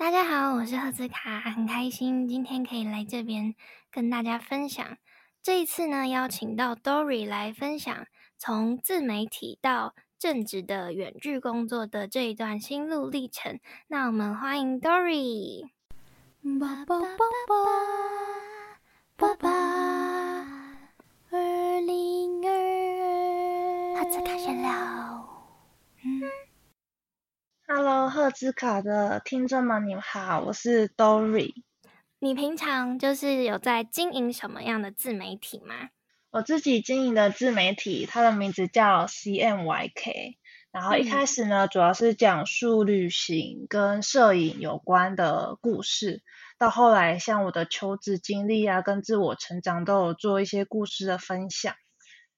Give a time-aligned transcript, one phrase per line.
[0.00, 3.54] 大家好，我是赫兹卡，很开心今天可以来这边
[3.90, 4.96] 跟大家分享。
[5.42, 8.06] 这一次呢，邀请到 Dory 来分享
[8.38, 13.60] 从自媒体到正职的远距工作的这一段心路历程。
[13.88, 15.68] 那我们欢迎 Dory。
[16.58, 17.06] 爸爸爸
[19.18, 19.50] 爸爸爸，
[21.30, 24.72] 二零二二，赫兹卡闲聊。
[26.02, 26.22] 嗯。
[27.72, 31.54] Hello，赫兹卡的听众们，你们好，我是 Dory。
[32.18, 35.90] 你平常就是有在经营什么样的自媒体吗？
[36.32, 40.34] 我自己经营的自媒体，它的名字叫 CMYK。
[40.72, 46.24] 然后一开始呢，主要是讲述旅行跟摄影有关的故事。
[46.58, 51.76] 到后来，像我的求职经历啊，跟自我成长，都有做一些故事的分享。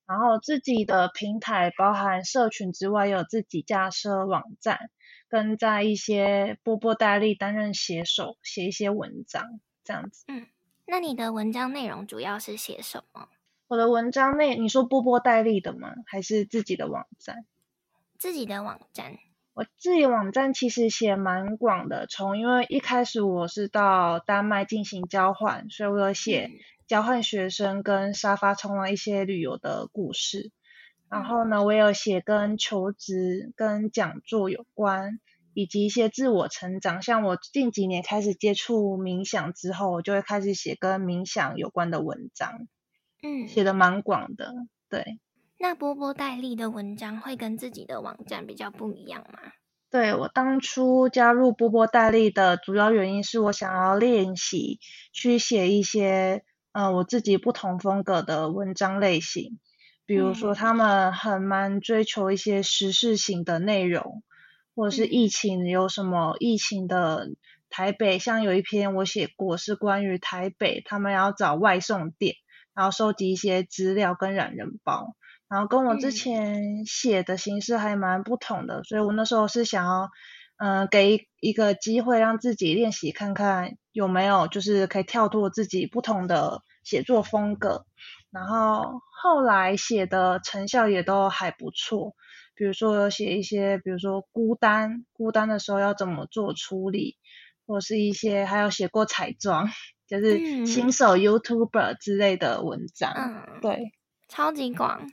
[0.04, 4.90] 然后自己的平台包含社群之外，有自己架设网站。
[5.32, 10.26] 跟在一些波波代理担任写手，写一些文章这样子。
[10.28, 10.46] 嗯，
[10.84, 13.30] 那你的文章内容主要是写什么？
[13.66, 15.94] 我的文章内，你说波波代理的吗？
[16.04, 17.46] 还是自己的网站？
[18.18, 19.16] 自己的网站。
[19.54, 26.50] 我自己网站其实写蛮广的，从因为一开始我是到丹麦进行交换，所以我有写
[26.86, 30.50] 交换学生跟沙发冲浪一些旅游的故事。
[31.12, 35.20] 然后呢，我有写跟求职、跟讲座有关，
[35.52, 37.02] 以及一些自我成长。
[37.02, 42.66] 像我近几年开始接触冥想之后，我就会开始写跟冥想有关的文章。
[43.22, 44.54] 嗯，写的蛮广的。
[44.88, 45.18] 对。
[45.58, 49.38] 那波波戴利的文章会跟自己的网站比较不一样吗？
[49.90, 54.80] 对我当初加入波波戴利的主要原因是我想要练习
[55.12, 59.58] 去写一些，嗯，我自己不同风格的文章类型。
[60.12, 64.22] 比如说，他们很蛮追求一些时事型的内容，
[64.74, 67.30] 或者是疫情有什么疫情的
[67.70, 72.34] 台北，像有一篇我写过是关于台北，他们要找外送店，
[72.74, 75.16] 然后收集一些资料跟懒人包，
[75.48, 80.10] 然后跟我之前写的形式还蛮不同的，所以我那时候是想要，
[80.58, 87.86] 嗯，给一个机会让自己练习看看有没有就是可以跳脱自己不同的写作风格。
[88.32, 92.16] 然后后来写的成效也都还不错，
[92.54, 97.18] 比如说有写一些，比如说孤单，孤单的时候要怎么做处理，
[97.66, 99.68] 或是一些还有写过彩妆，
[100.06, 103.92] 就是新手 YouTuber 之类的文章，嗯，对，
[104.28, 105.10] 超级广，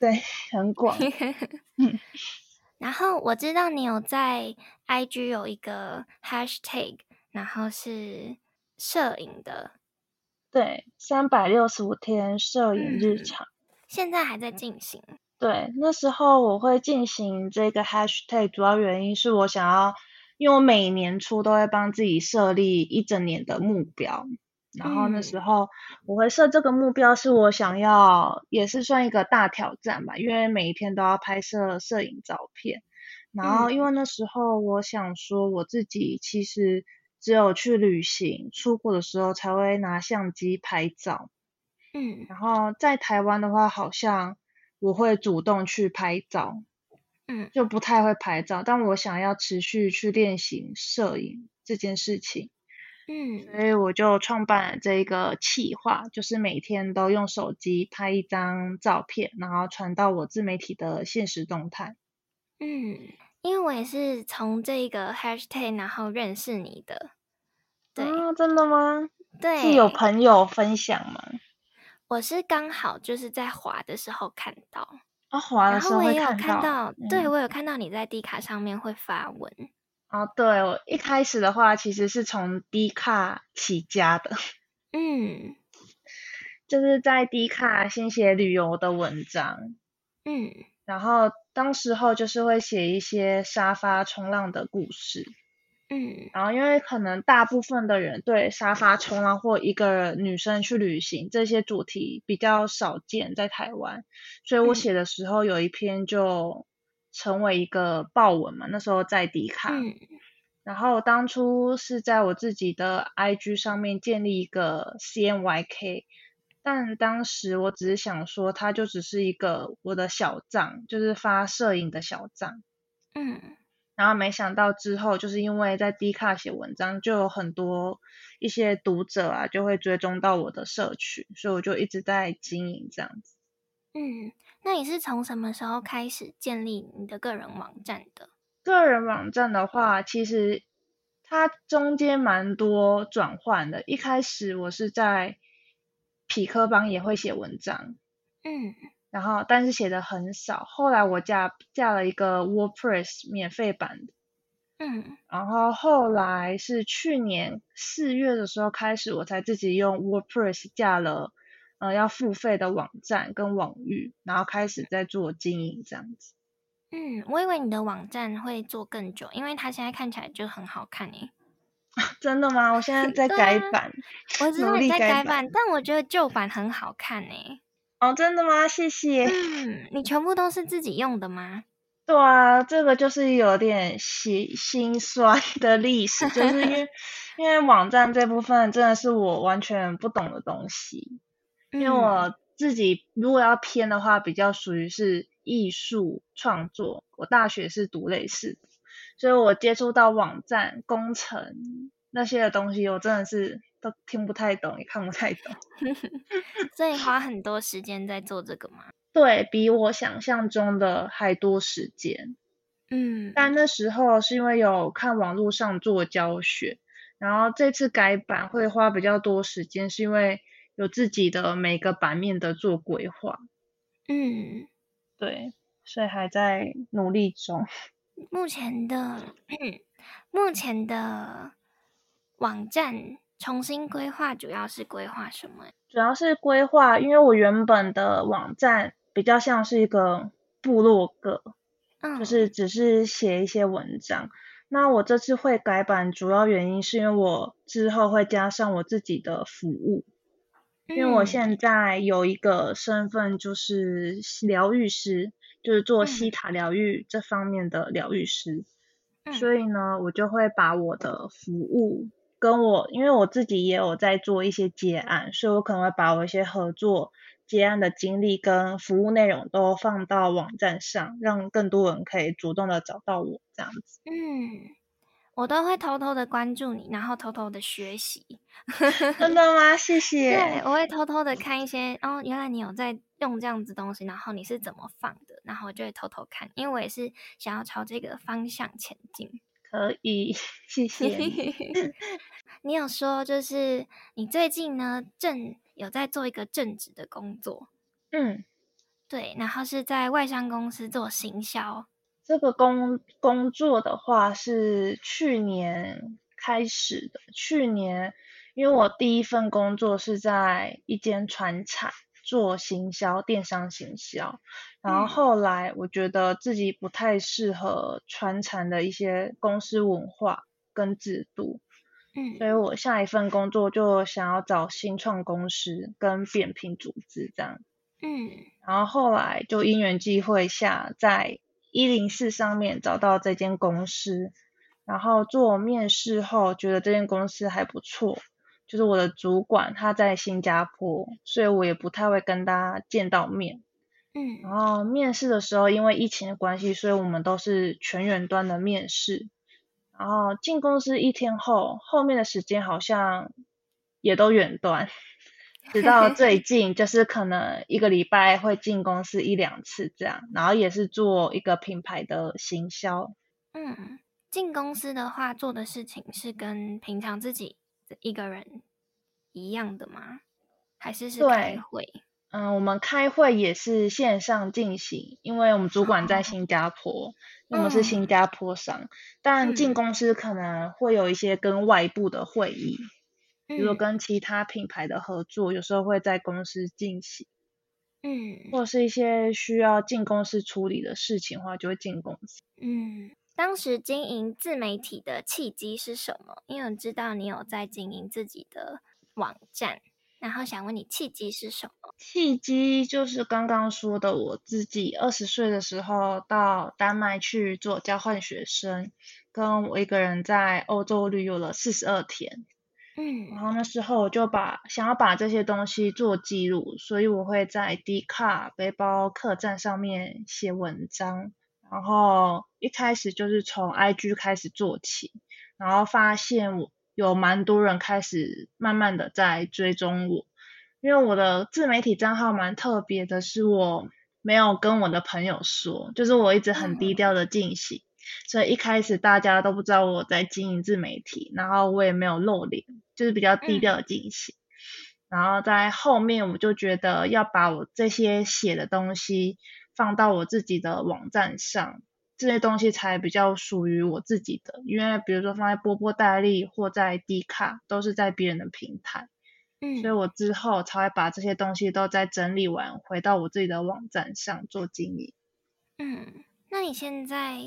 [0.00, 0.20] 对，
[0.50, 0.98] 很广。
[1.78, 1.96] 嗯，
[2.78, 4.56] 然后我知道你有在
[4.88, 6.98] IG 有一个 Hashtag，
[7.30, 8.36] 然后是
[8.76, 9.77] 摄影的。
[10.58, 13.46] 对，三百六十五天摄影日常，
[13.86, 15.00] 现在还在进行。
[15.38, 19.94] 对，那时候我会进行这个 hashtag，主要原因是我想要，
[20.36, 24.26] 因为我每年初都会帮自己设立一整年的目标，
[24.76, 25.68] 然后那时候
[26.04, 32.82] 我会设这个目标，是我想要，也是算一个大挑战吧，因为每一天都要拍摄摄影照片，
[33.30, 36.84] 然后因为那时候我想说，我自己其实。
[37.20, 41.30] 只有去旅行、出国的时候才会拿相机拍照。
[41.94, 44.36] 嗯，然后在台湾的话，好像
[44.78, 46.62] 我会主动去拍照。
[47.30, 52.48] 嗯，就不太会拍照，但我想要持续去练习摄影这件事情。
[53.06, 61.96] 嗯，所以我就创办了这个企划，就是每天都用手机拍一张照片，然后传到我自媒体的现实动态。
[62.60, 62.98] 嗯。
[63.48, 67.12] 因为我也是从这个 hashtag 然后认识你的，
[67.94, 68.04] 对，
[68.36, 69.08] 真的吗？
[69.40, 71.24] 对，是有朋友分享吗？
[72.08, 75.00] 我是刚好就是在滑的时候看到，
[75.30, 79.50] 啊，滑的时候我有看到，对我有看到你在 D 卡上面会发文。
[80.10, 84.30] 哦，对，我一开始的话其实是从 D 卡起家的，
[84.92, 85.56] 嗯，
[86.66, 89.74] 就是在 D 卡先写旅游的文章，
[90.26, 90.52] 嗯，
[90.88, 91.30] 然后。
[91.54, 95.26] 当时候就是会写一些沙发冲浪的故事，
[95.88, 104.04] 嗯，然后因为可能大部分的人对沙发冲浪或一个女生去旅行这些主题比较少见在台湾，
[104.44, 106.64] 所以我写的时候有一篇就
[107.10, 109.72] 成为一个爆文嘛，那时候在迪卡，
[110.62, 116.04] 然后当初是在我自己的 IG 上面建立一个 CMYK。
[116.70, 122.62] 但当时我只是想说，它就只是一个我的小账，就是发摄影的小账。
[123.14, 123.56] 嗯，
[123.94, 128.00] 然后没想到之后，就是因为在 D 卡写文章，就有很多
[128.38, 133.34] 一些读者啊，就会追踪到我的社群，所以我就一直在经营这样子。
[133.94, 134.30] 嗯，
[134.62, 138.28] 那你是从什么时候开始建立你的个人网站的？
[138.62, 140.64] 个人网站的话，其实
[141.22, 143.82] 它中间蛮多转换的。
[143.86, 145.38] 一开始我是在
[146.28, 147.96] 匹克邦也会写文章，
[148.44, 148.74] 嗯
[149.10, 150.64] 然后但是写的很少。
[150.68, 154.12] 后来我加加了一个 WordPress 免费版的，
[154.78, 161.32] 嗯然后后来是去年四月的时候开始，我才自己用 WordPress 架了
[161.78, 166.34] 呃要付费的网站跟网域，然后开始在做经营这样子。
[166.90, 171.30] 嗯，我以为你的网站会做更久，因为它现在看起来就很好看诶。
[172.20, 172.72] 真的吗？
[172.72, 173.92] 我现在在改版。
[174.40, 177.60] 我知道你在改版，但我觉得旧版很好看诶。
[178.00, 178.68] 哦，真的吗？
[178.68, 179.24] 谢谢。
[179.26, 181.64] 嗯，你全部都是自己用的吗？
[182.06, 186.88] 对啊，这个就是有点心心酸的历史，就是因为
[187.36, 191.20] 因为网站这部分真的是我完全不懂的东西，
[191.70, 198.67] 因为嗯我自己如果要偏的话，比较属于是艺术创作，我大学是读类似的，
[199.18, 201.54] 所以我接触到网站工程
[202.10, 205.54] 那些的东西，我真的是都听不太懂，也看不太懂。
[206.74, 208.84] 所以花很多时间在做这个吗？
[209.12, 212.36] 对比我想象中的还多时间。
[212.90, 216.78] 嗯但那时候是因为有看网络上做教学，
[217.18, 220.40] 然后这次改版会花比较多时间，是因为
[220.74, 223.38] 有自己的每个版面的做规划，
[224.08, 224.68] 嗯，
[225.18, 225.52] 对，
[225.84, 227.66] 所以还在努力中。
[228.30, 229.34] 目前的
[230.30, 231.52] 目前的
[232.36, 235.66] 网站重新规划，主要是规划什么？
[235.88, 240.30] 主要是规划，因为我原本的网站比较像是一个
[240.60, 241.42] 部落格，
[242.00, 244.30] 嗯，就是只是写一些文章。
[244.68, 250.04] 那我这次会改版，主要原因是因为我之后会加上我自己的服务，
[250.86, 255.32] 因为我嗯现在有一个身份就是疗愈师，
[255.62, 258.64] 就是做西嗯塔疗愈这方面的疗愈师，
[259.24, 259.32] 嗯。
[259.34, 262.08] 所以呢，我就会把我的服务
[262.38, 267.12] 跟我，因为我自己也有在做一些接案，所以我可能会把我一些合作
[267.46, 274.00] 接案的经历跟服务内容都放到网站上，让更多人可以主动的找到我这样子。
[274.04, 274.12] 嗯，
[275.38, 278.40] 我都会偷偷的关注你，然后偷偷的学习。
[279.20, 279.76] 真的吗？
[279.76, 289.30] 谢谢对，我会偷偷的看一些哦，原来你有在用这样子东西，然后你是怎么放的，然后我就会偷偷看，因为我也是想要朝这个方向前进。
[289.70, 290.34] 可以，
[290.66, 291.54] 谢谢你。
[292.62, 297.68] 你有说就是你最近呢正有在做一个正职的工作，
[298.10, 298.44] 嗯。
[299.06, 301.86] 对，然后是在外商公司做行销。
[302.28, 307.20] 这个工工作的话是去年开始的。
[307.32, 308.12] 去年，
[308.52, 311.90] 因为我第一份工作是在一间船厂
[312.22, 314.40] 做行销，电商行销。
[314.82, 320.44] 然后嗯后来我觉得自己不太适合船厂的一些公司文化
[320.74, 321.62] 跟制度，
[322.14, 327.58] 嗯所嗯以我下一份工作就想要找新创公司跟扁平组织这样。
[328.02, 328.30] 嗯
[328.66, 331.38] 然后后来就因缘际会下，在
[331.70, 334.32] 一零四上面找到这间公司，
[334.84, 338.18] 然后做面试后，觉得这间公司还不错。
[338.66, 343.62] 就是我的主管他在新加坡，所以我也不太会跟他见到面。
[344.14, 349.28] 嗯然后面试的时候，因为疫情的关系，所以我们都是全远端的面试。
[349.98, 353.32] 然后进公司一天后，后面的时间好像
[354.00, 354.88] 也都远端。
[355.72, 363.12] 直到最近，就是可能一个礼拜会进公司一两次这样，然后也是做一个品牌的行销。
[363.52, 363.98] 嗯，
[364.30, 367.56] 进公司的话做的事情是跟平常自己
[368.00, 368.62] 一个人
[369.32, 370.20] 一样的吗？
[370.78, 371.92] 还是是开对会？
[372.30, 377.14] 嗯，我们开会也是线上进行，因为我们主管在新加坡，
[377.48, 378.88] 我们是新加坡商，
[379.22, 382.76] 但进嗯公司可能会有一些跟外部的会议，
[383.48, 387.26] 比如说嗯跟其他品牌的合作，有时候会在公司进行，
[388.02, 392.42] 嗯或者是一些需要进公司处理的事情的话，就会进公司。
[392.60, 396.42] 嗯，当时经营自媒体的契机是什么？
[396.46, 398.80] 因为我知道你有在经营自己的
[399.14, 399.80] 网站，
[400.18, 401.94] 然后想问你契机是什么？
[401.96, 408.92] 契机就是刚刚说的，我自己二十岁的时候到丹麦去做交换学生，
[409.32, 412.44] 跟我一个人在欧洲旅游了四十二天。
[412.98, 421.30] 然嗯后那时候我就把想要把这些东西做记录，所以我会在 d 卡背包客栈上面写文章。
[421.70, 425.12] 然后一开始就是从 IG 开始做起，
[425.58, 430.26] 然后发现我有蛮多人开始慢慢的在追踪我，
[430.80, 433.86] 因为我的自媒体账号蛮特别的，是我
[434.22, 437.82] 没有跟我的朋友说，就是我一直很低调的进行。
[438.28, 444.34] 所以一开始大家都不知道我在经营自媒体，然后我也没有露脸，就是比较低调的进行。
[445.08, 449.38] 然后在后面，我就觉得要把我这些写的东西
[449.74, 451.80] 放到我自己的网站上，
[452.18, 454.60] 这些东西才比较属于我自己的。
[454.66, 459.08] 因为比如说放在波波代理或在 D 卡，都是在别人的平台，
[459.60, 465.14] 嗯，所以我之后才会把这些东西都再整理完，回到我自己的网站上做经营。
[465.78, 467.38] 嗯，那你现在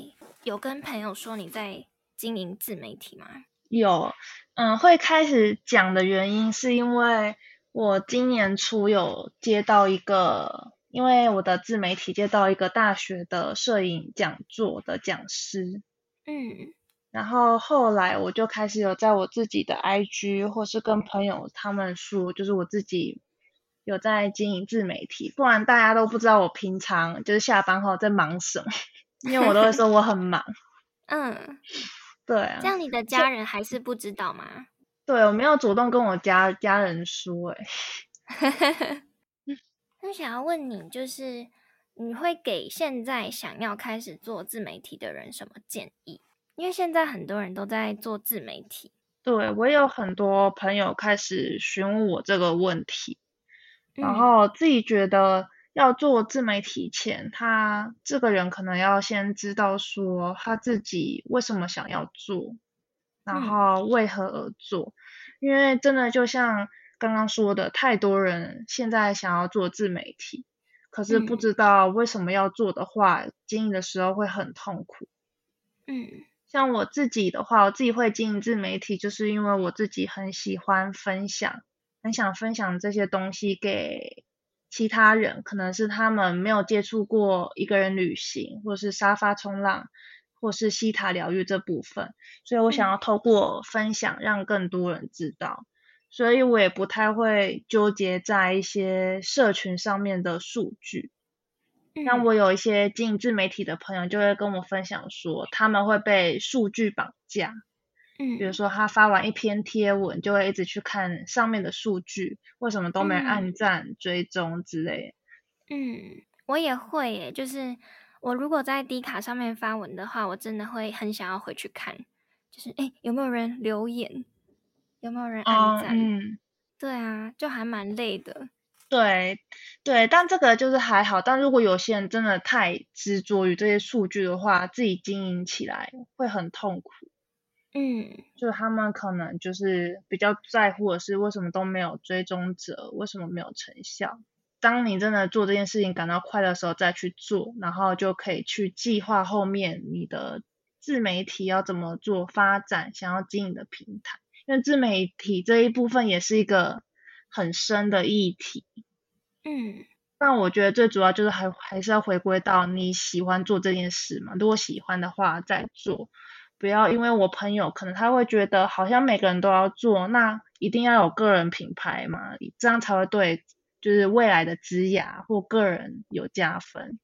[0.44, 3.26] 有跟朋友说你在经营自媒体吗？
[3.68, 4.12] 有，
[4.54, 7.36] 嗯，会开始讲的原因是因为。
[7.74, 15.82] 我今年初有接到一个，因为我的自媒体接到一个大学的摄影讲座的讲师，
[16.26, 16.74] 嗯，
[17.10, 23.22] 然后后来我就开始有在我自己的 IG 或是跟朋友他们说，就是我自己
[23.84, 28.66] 有在经营自媒体，不然大家都不知道我平常就是下班后在忙什么，
[29.24, 30.42] 因为我都会说我很忙，
[31.06, 31.58] 嗯，
[32.26, 34.66] 对啊，这样你的家人还是不知道吗？
[35.04, 39.02] 对，我没有主动跟我家家人说，哎，
[40.02, 41.46] 那想要问你，就是
[41.94, 46.20] 你会给现在想要开始做自媒体的人什么建议？
[46.54, 53.18] 因为现在很多人都在做自媒体，对我有很多朋友开始询问我这个问题，
[53.94, 62.56] 然后自己觉得要做自媒体前，他这个人可能要先知道说他自己为什么想要做。
[63.24, 64.94] 然后为何而做？
[65.38, 66.66] 因为真的就像
[66.98, 70.44] 刚刚说的，太多人现在想要做自媒体，
[70.90, 75.06] 可是不知道为什么要做的话，经营的时候会很痛苦。
[75.86, 76.08] 嗯，
[76.48, 81.62] 像我自己的话，我自己会经营自媒体，就是因为我自己很喜欢分享，
[82.02, 84.21] 很想分享这些东西给
[84.72, 89.86] 其他人，可能是他们没有接触过一个人旅行，或是沙发冲浪。
[90.44, 92.14] 或是西塔疗愈这部分，
[92.44, 95.64] 所以我想要透过分享让更多人知道，
[96.10, 101.12] 所以我也不太会纠结在一些社群上面的数据。
[102.04, 107.54] 像我有一些经营自媒体的朋友就会跟我分享说，他们会被数据绑架。
[108.18, 115.14] 嗯，比如说他发完一篇贴文，就会一直去看上面的数据，为什么都没按赞、追踪之类。
[115.70, 117.76] 嗯，我也会耶，就是。
[118.22, 121.96] 我如果在 D 卡上面发文的话，我真的会很想要回去看，
[122.52, 124.24] 就是哎，有没有人留言，
[125.00, 125.98] 有没有人按赞？
[125.98, 126.38] 嗯，
[126.78, 128.48] 对啊，就还蛮累的。
[128.88, 129.40] 对
[129.82, 131.20] 对，但这个就是还好。
[131.20, 136.92] 但如果有些人真的太执着于这些数据的话，自己经营起来会很痛苦。
[137.74, 144.20] 嗯，就他们可能就是比较在乎的是为什么都没有追踪者，为什么没有成效。
[144.60, 150.42] 当你真的做这件事情感到快乐的时候，再去做，然后就可以去计划后面你的
[150.80, 154.18] 自媒体要怎么做发展，想要经营的平台。
[154.46, 156.82] 因为自媒体这一部分也是一个
[157.30, 158.64] 很深的议题。
[159.44, 159.86] 嗯，
[160.18, 164.34] 但我觉得最主要就是还还是要回归到你喜欢做这件事嘛。
[164.38, 166.10] 如果喜欢的话再做，
[166.62, 172.18] 不要因为我朋友可能他会觉得好像每个人都要做，那一定要有个人品牌嘛，
[172.58, 173.44] 这样才会对。
[173.80, 177.00] 就是未来的职涯或个人有加分，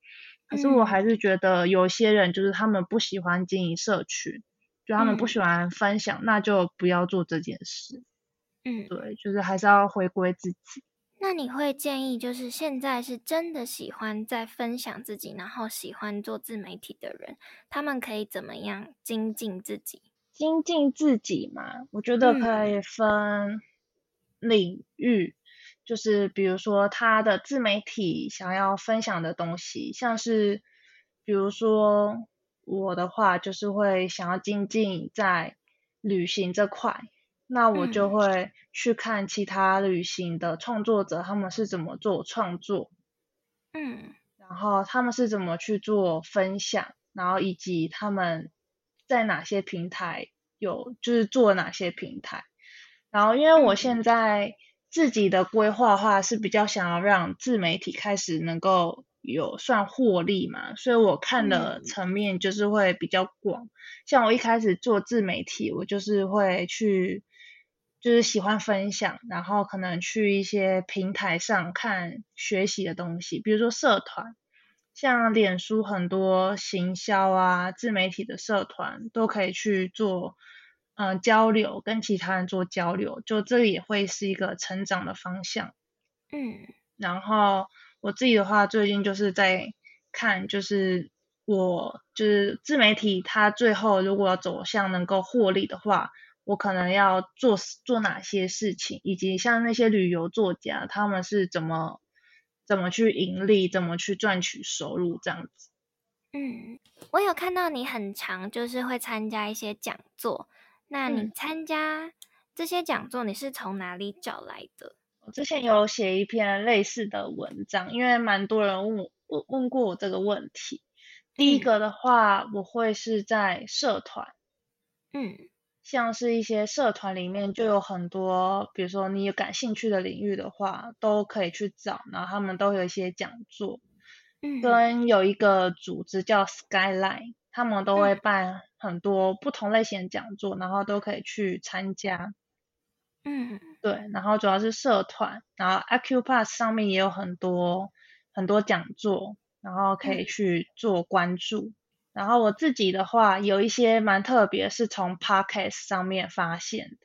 [0.47, 4.45] 可是我还是觉得有些人就是他们不喜欢经营社群，
[4.87, 8.05] 就他们不喜欢分享，那就不要做这件事。
[8.63, 10.85] 嗯，对，就是还是要回归自己。
[11.21, 17.37] 那你会建议，就是现在是真的喜欢在分享自己，然后喜欢做自媒体的人，
[17.69, 20.03] 他们可以怎么样精进自己？
[20.33, 23.61] 精进自己嘛，我觉得可以分
[24.39, 25.35] 领域。
[25.85, 30.63] 就是比如说他的自媒体想要分享的东西，像是
[31.25, 32.29] 比如说
[32.65, 35.57] 我的话，就是会想要精进在
[36.01, 37.01] 旅行这块，
[37.49, 42.93] 那我就会去看其他旅行的创作者，他们是怎么做创作，
[43.73, 48.53] 嗯，然后他们是怎么去做分享，然后以及他们
[49.09, 50.29] 在哪些平台
[50.59, 52.45] 有就是做哪些平台，
[53.11, 54.53] 然后因为我现在。
[54.91, 63.69] 自己的规划话是比较想要让自媒体开始能够有算获利嘛，所以我看的层面就是会比较广。
[64.07, 67.23] 像我一开始做自媒体，我就是会去，
[68.01, 74.35] 就是喜欢分享，然后可能去一些平台上看学习的东西，比如说社团，
[74.95, 80.37] 像脸书很多行销啊，自媒体的社团都可以去做。
[81.01, 85.73] 嗯，交流跟其他人做交流，就这个也会是一个成长的方向。
[86.33, 86.59] 嗯，
[86.97, 87.67] 然后
[88.01, 89.69] 我自己的话，最近就是在
[90.11, 91.13] 看，就是
[91.45, 96.11] 我就是自媒体，它最后如果走向能够获利的话，
[96.49, 102.01] 我可能要做做哪些事情，以及像那些旅游作家，他们是怎么
[102.67, 105.69] 怎么去盈利，怎么去赚取收入这样子。
[106.33, 110.49] 嗯，我有看到你很常就是会参加一些讲座，
[110.87, 112.15] 那你参加
[112.55, 114.97] 这些讲座，你是从哪里找来的？
[115.21, 120.83] 我之前有写一篇类似的文章，因为蛮多人问问问过我这个问题。
[121.35, 124.35] 第一个的话，我会是在社团，
[125.13, 125.37] 嗯，
[125.91, 133.81] 像是一些社团里面就有很多，比如说你有感兴趣的领域的话，都可以去找，然后他们都有一些讲座。
[134.63, 142.35] 跟有一个组织叫 Skyline，他们都会办很多不同类型的讲座，然后都可以去参加。
[143.25, 147.91] 嗯，对，然后主要是社团，然后 Acupass 上面也有很多
[148.35, 151.73] 很多讲座，然后可以去做关注。
[152.19, 156.97] 然后我自己的话，有一些蛮特别，是从 Podcast 上面发现的。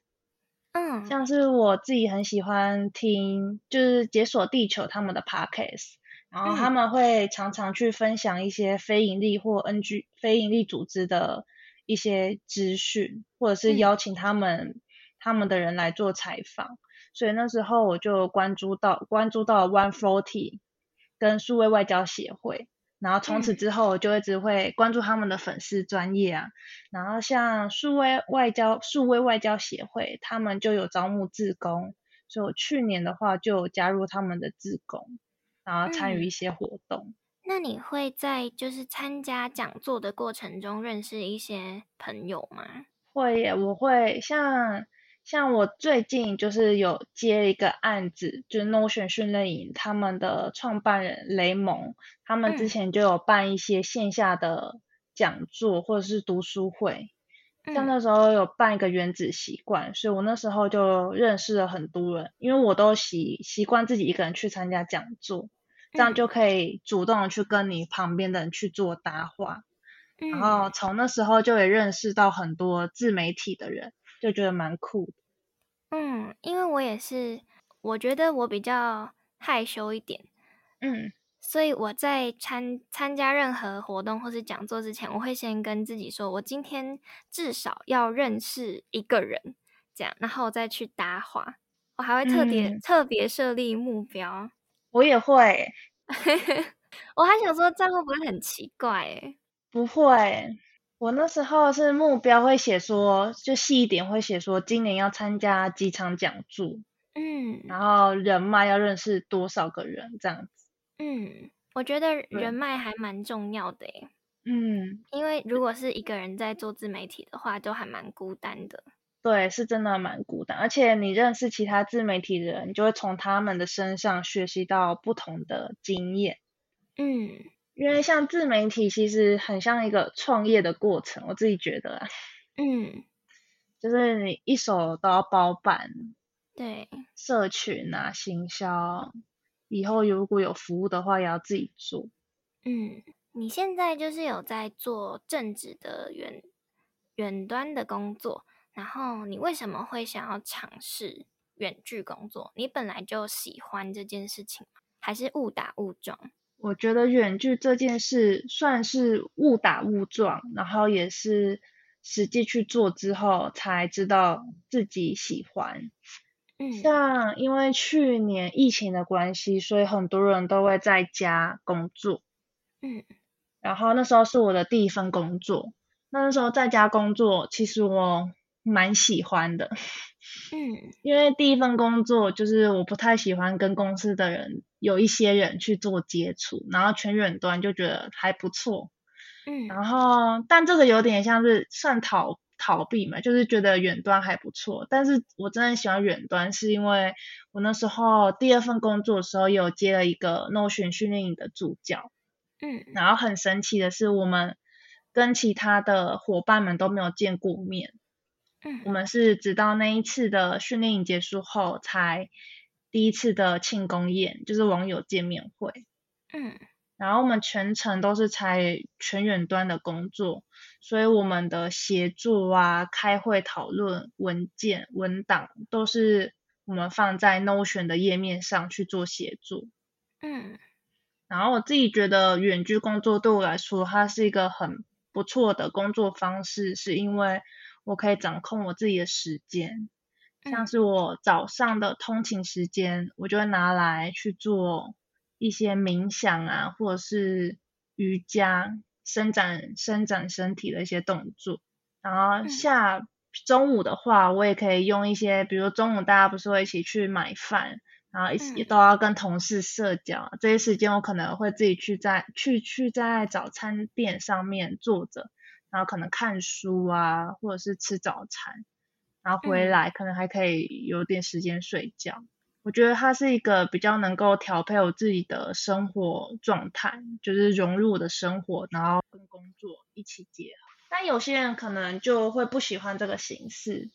[0.71, 5.97] 嗯，像是我自己很喜欢听，就是解锁地球他们的 Podcast。
[6.31, 11.45] 然后他们会常常去分享一些非盈利或 NG 非盈利组织的
[11.85, 14.81] 一些资讯，或者是邀请他们
[15.19, 16.79] 他们的人来做采访。
[17.13, 20.57] 所以那时候我就关注到关注到 One Forty
[21.19, 22.67] 跟数位外交协会，
[23.03, 26.47] 然后从此之后我就一直会关注他们的粉丝专业啊。
[26.89, 31.93] 然后像数位外交数位外交协会，他们就有招募志工，
[32.29, 35.19] 所以我去年的话就加入他们的志工。
[35.65, 37.15] 然后参与一些活动。
[37.45, 42.65] 那你会在就是参加讲座的过程中认识一些朋友吗？
[43.13, 44.83] 会耶，我会像
[45.23, 54.79] 像我最近就是有接一个案子，就是 Notion 训练营他们的创办人雷蒙，他们之前就有办一些线下的
[55.15, 57.09] 讲座或者是读书会，
[57.73, 65.49] 像那时候有办一个原子习惯，所以我那时候就认识了很多人，因为我都习习惯自己一个人去参加讲座。
[65.95, 69.61] 这样就可以主动的去跟你旁边的人去做搭话，
[70.17, 73.93] 然后从那时候就也认识到很多自媒体的人，
[74.23, 75.13] 就觉得蛮酷的。
[75.89, 77.41] 嗯，因为我也是，
[77.81, 80.23] 我觉得我比较害羞一点，
[80.79, 86.97] 嗯，所以我在参参加任何活动或是讲座之前，我会先跟自己说，我今天
[87.29, 89.55] 至少要认识一个人，
[89.93, 91.57] 这样，然后再去搭话。
[91.97, 94.49] 我还会特别特别设立目标。
[94.91, 95.67] 我也会，
[97.15, 99.03] 我还想说这样会不会很奇怪？
[99.03, 99.35] 哎，
[99.69, 100.57] 不会，
[101.03, 106.77] 我那时候是目标会写说，就细一点会写说，今年要参加几场讲座，
[107.13, 110.69] 嗯，然后人脉要认识多少个人这样子。
[110.99, 114.07] 嗯，我觉得人脉还蛮重要的，哎，
[114.45, 118.85] 嗯，因为如果是一个人在做自媒体的话，就还蛮孤单的。
[119.21, 126.37] 对，是真的蛮孤单，而且你认识其他自媒体的人，你就会从他们的身上学习到不同的经验。
[126.95, 132.07] 嗯，因为像自媒体其实很像一个创业的过程，我自己觉得。
[132.55, 133.03] 嗯，
[133.79, 135.89] 就是你一手都要包办。
[136.55, 136.87] 对。
[137.15, 139.11] 社群啊，行销，
[139.67, 142.09] 以后如果有服务的话，也要自己做。
[142.63, 146.43] 嗯，你现在就是有在做正职的远
[147.15, 148.45] 远端的工作。
[148.71, 152.51] 然后你为什么会想要尝试远距工作？
[152.55, 154.81] 你本来就喜欢这件事情吗？
[154.99, 156.19] 还是误打误撞？
[156.63, 161.59] 我觉得远距这件事算是误打误撞，然后也是
[162.01, 165.91] 实际去做之后才知道自己喜欢。
[166.57, 172.21] 嗯，像因为去年疫情的关系，所以很多人都会在家工作。
[172.81, 173.03] 嗯，
[173.59, 175.73] 然后那时候是我的第一份工作。
[176.09, 178.31] 那时候在家工作，其实我。
[178.63, 179.69] 蛮喜欢的，
[180.51, 188.89] 嗯，因为第一份工作就是我不太喜欢跟公司的人有一些人去做接触，然后全远端就觉得还不错，
[189.45, 189.83] 嗯，然。
[189.83, 197.13] 后但这个有点像是算逃逃避嘛，就是觉得远端还不错，但是我真的喜欢远端，是因为
[197.51, 202.11] 我那时候第二份工作的时候有接了一个 Notion 训练营的助教，
[202.61, 204.55] 嗯，然后很神奇的是我们
[205.11, 207.93] 跟其他的伙伴们都没有见过面。
[208.85, 212.29] 我们是直到那一次的训练营结束后，才
[212.91, 215.71] 第一次的庆功宴，就是网友见面会。
[216.31, 216.57] 嗯，
[216.97, 220.43] 然后我们全程都是采全远端的工作，
[220.81, 226.33] 所以我们的协助啊、开会讨论、文件、文档都是
[226.65, 229.69] 我们放在 Notion 的页面上去做协助。
[230.21, 230.57] 嗯。
[231.27, 237.41] 然后我自己觉得远距工作对我来说，它是一个很不错的工作方式，是因为
[237.83, 239.89] 我可以掌控我自己的时间。
[240.43, 244.93] 像是我早上的通勤时间，我就会拿来去做
[245.37, 247.57] 一些冥想啊，或者是
[247.95, 248.71] 瑜伽，
[249.05, 251.61] 伸展伸展身体的一些动作。
[252.01, 253.01] 然后下
[253.45, 257.77] 中午的话，我也可以用一些，比如中午大家不是会一起去买饭，
[258.11, 265.29] 然后一起都要跟同事社交，这些时间我可能会自己去在去去在早餐店上面坐着，
[265.73, 268.63] 然后可能看书啊，或者是吃早餐。
[269.23, 272.25] 然后回来可能还可以有点时间睡觉，
[272.61, 280.49] 我觉得它是一个比较能够调配我自己的生活状态，就是融入我的生活，然后跟工作一起结合。
[280.89, 283.89] 但有些人可能就会不喜欢这个形式，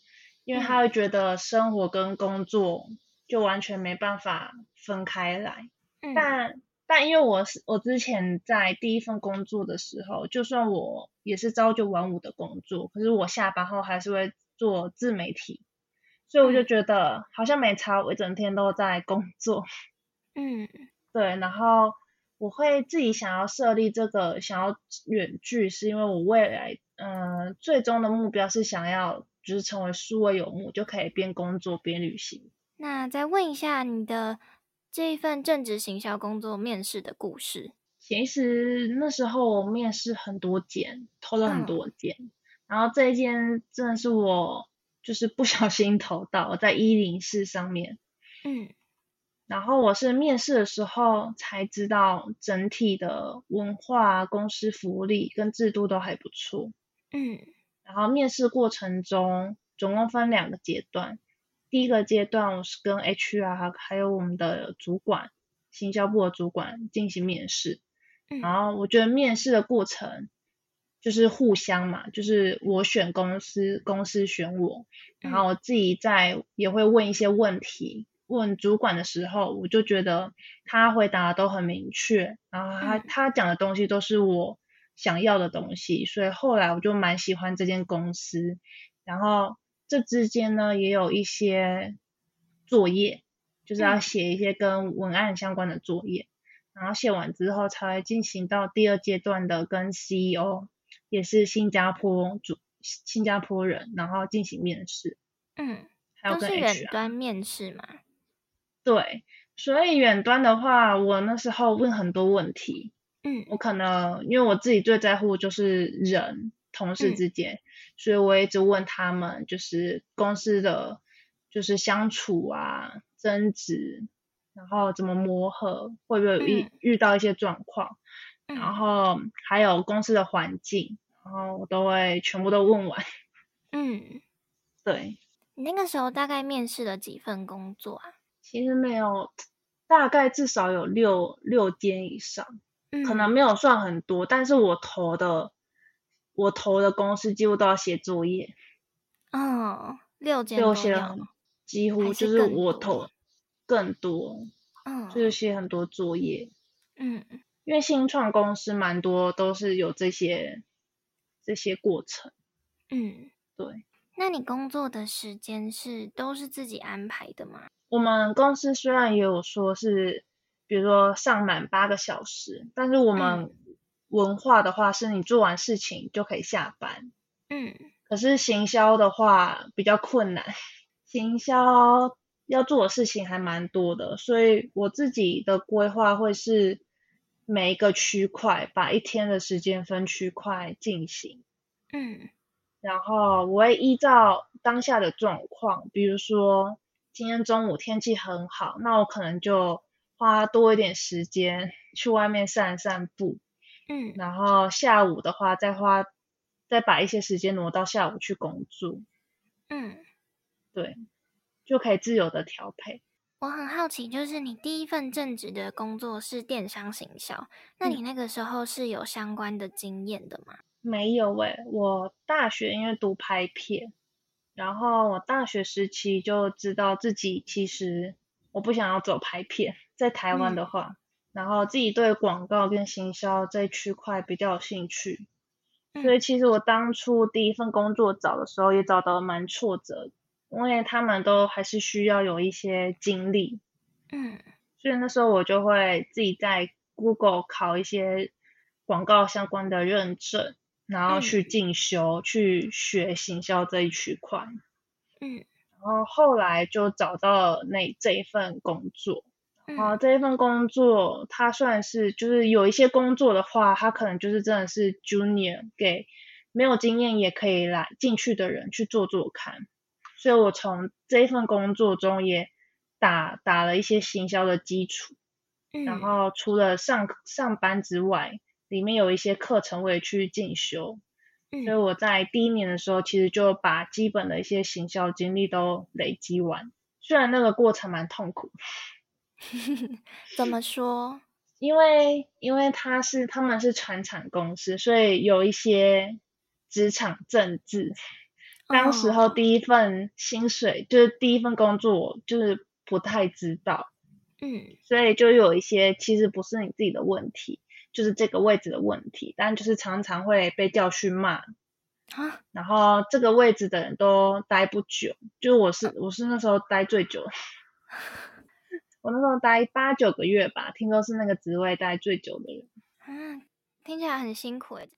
[0.44, 2.88] 因为他会觉得生活跟工作
[3.26, 4.52] 就完全没办法
[4.86, 5.68] 分开来。
[6.14, 6.54] 但
[6.88, 14.32] 但因为我是我之前在第一份工作的时候，就算我也是朝九晚五的工作，可是我下班后还是会。
[14.58, 15.62] 做自媒体，
[16.28, 19.62] 所以我就觉得好像没差，我一整天都在工作。
[20.34, 20.68] 嗯，
[21.12, 21.36] 对。
[21.36, 21.92] 然后
[22.38, 32.50] 我会自己想要设立这个想要远距，是因为我未来嗯最终的目标是想要就是成为数位游牧，就可以边工作边旅行。
[32.78, 34.40] 那再问一下你的
[34.90, 37.72] 这一份正职行销工作面试的故事。
[37.98, 42.30] 其实那时候我面试很多间，投了很多间。
[42.66, 44.68] 然后这一间真的是我
[45.02, 47.98] 就是不小心投到，我在一零四上面，
[48.44, 48.68] 嗯，
[49.46, 56.70] 然后我是面试的时候才知道整体的文化、公司福利跟制度都还不错，
[57.10, 57.40] 嗯，
[57.84, 61.18] 然后面试过程中总共分两个阶段，
[61.70, 65.30] 第一个阶段我是跟 HR 还有我们的主管，
[65.70, 67.80] 行销部的主管进行面试，
[68.42, 70.28] 然后我觉得面试的过程。
[71.00, 74.84] 就是互相嘛，就是我选公司，公司选我，
[75.20, 80.32] 然后我自己在也会问一些问题，问主管的时候，我就觉得
[80.64, 84.58] 他回答都很明确，然后他他讲的东西都是我
[84.96, 88.58] 想要的东西，所以后来我就蛮喜欢这间公司，
[89.04, 89.56] 然后
[89.88, 91.96] 这之间呢也有一些
[92.66, 93.22] 作业，
[93.64, 96.28] 就是要写一些跟文案相关的作业，
[96.72, 100.68] 然后写完之后才会进行到第二阶段的跟 CEO。
[101.10, 105.16] 也是新加坡主新加坡人，然后进行面试，
[105.56, 105.86] 嗯，
[106.20, 107.82] 还有跟远端面试嘛？
[108.84, 109.24] 对，
[109.56, 117.60] 所以远端的话，我那时候问很多问题，嗯，我可能因为我自己最在乎就是人同事之间，
[117.98, 121.02] 所以我一直问他们，就是公司的
[121.50, 124.08] 就是相处啊、争执，
[124.54, 127.98] 然后怎么磨合，会不会遇遇到一些状况。
[128.46, 133.04] 然后还有公司的环境，然后我都会全部都问完。
[133.72, 134.22] 嗯，
[134.82, 135.18] 对。
[135.54, 138.04] 你那个时候大概面试了几份工作啊？
[138.40, 139.30] 其实没有，
[139.86, 142.46] 大概至少有六六间以上，
[143.06, 145.52] 可能没有算很多，但是我投的
[146.38, 148.54] 我投的公司几乎都要写作业。
[149.32, 151.18] 哦，六间六间，
[151.66, 153.08] 几乎就是我投
[153.66, 154.46] 更多，
[154.84, 156.50] 嗯，就是写很多作业。
[156.96, 157.24] 嗯。
[157.64, 160.62] 因为新创公司蛮多都是有这些
[161.44, 162.32] 这些过程，
[162.88, 163.84] 嗯，对。
[164.16, 167.66] 那你工作的时间是都是自己安排的吗？
[167.90, 170.24] 我们公司虽然也有说是，
[170.66, 173.54] 比如说上满八个小时，但是我们
[174.08, 177.12] 文化的话是你做完事情就可以下班，
[177.48, 177.74] 嗯。
[178.08, 180.44] 可是行销的话比较困难，
[181.06, 182.16] 行销
[182.46, 186.80] 要做的事情还蛮多的，所以我自己的规划会是。
[187.50, 191.44] 每一个区块，把一天的时间分区块进行，
[191.94, 192.28] 嗯，
[192.82, 196.78] 然后我会依照当下的状况，比如说
[197.14, 199.82] 今天中午天气很好，那我可能就
[200.18, 203.38] 花多一点时间去外面散散步，
[203.88, 206.04] 嗯，然后下午的话再花，
[206.68, 209.00] 再把一些时间挪到下午去工作，
[209.68, 209.98] 嗯，
[210.72, 210.96] 对，
[211.64, 213.02] 就可以自由的调配。
[213.40, 217.48] 我很好奇，就是你第一份正职的工作是电商行销，
[217.78, 220.58] 那你那个时候是有相关的经验的吗？
[220.80, 223.92] 没有诶，我大学因为读拍片，
[224.54, 228.16] 然后我大学时期就知道自己其实
[228.50, 230.96] 我不想要走拍片，在台湾的话，
[231.38, 235.28] 然后自己对广告跟行销这一区块比较有兴趣，
[236.02, 240.10] 所以其实我当初第一份工作找的时候也找到蛮挫折。
[240.50, 243.60] 因为他们都还是需要有一些经历，
[244.10, 244.40] 嗯，
[244.78, 248.32] 所以那时候我就会自己在 Google 考一些
[248.86, 254.46] 广告相关的认证，然后去进修，去学行销这一区块。
[255.20, 259.24] 嗯，然后后来就找到了那这一份工作。
[259.76, 266.06] 然后这一份工作，它算是就是有一些工作的话，它可能就是真的是 Junior 给
[266.52, 269.68] 没有经验也可以来进去的人去做做看。
[270.16, 272.48] 所以我从这一份工作中也
[272.98, 275.14] 打打了一些行销的基础。
[275.84, 278.32] 然后除了上上班之外，
[278.68, 280.98] 里面有一些课程我也去进修。
[281.50, 286.72] 所以我在第一年的时候，其实就把基本的一些行销经历都累积完。
[287.00, 288.50] 虽然那个过程蛮痛苦。
[290.36, 291.20] 怎么说？
[291.58, 296.18] 因为因为他是他们是船产公司，所以有一些
[296.68, 297.92] 职场政治。
[298.68, 303.88] 当时候第一份薪水就是第一份工作，就是不太知道，
[304.42, 307.60] 嗯，所以就有一些其实不是你自己的问题，
[307.94, 311.36] 就是这个位置的问题，但就是常常会被教训骂
[312.12, 312.40] 啊。
[312.52, 317.24] 然后这个位置的人都待不久，就我是我是那时候待最久。
[319.00, 322.66] 我那时候待八九个月吧，听说是那个职位待最久的人。
[323.06, 323.42] 嗯，
[323.84, 324.90] 听起来很辛苦诶。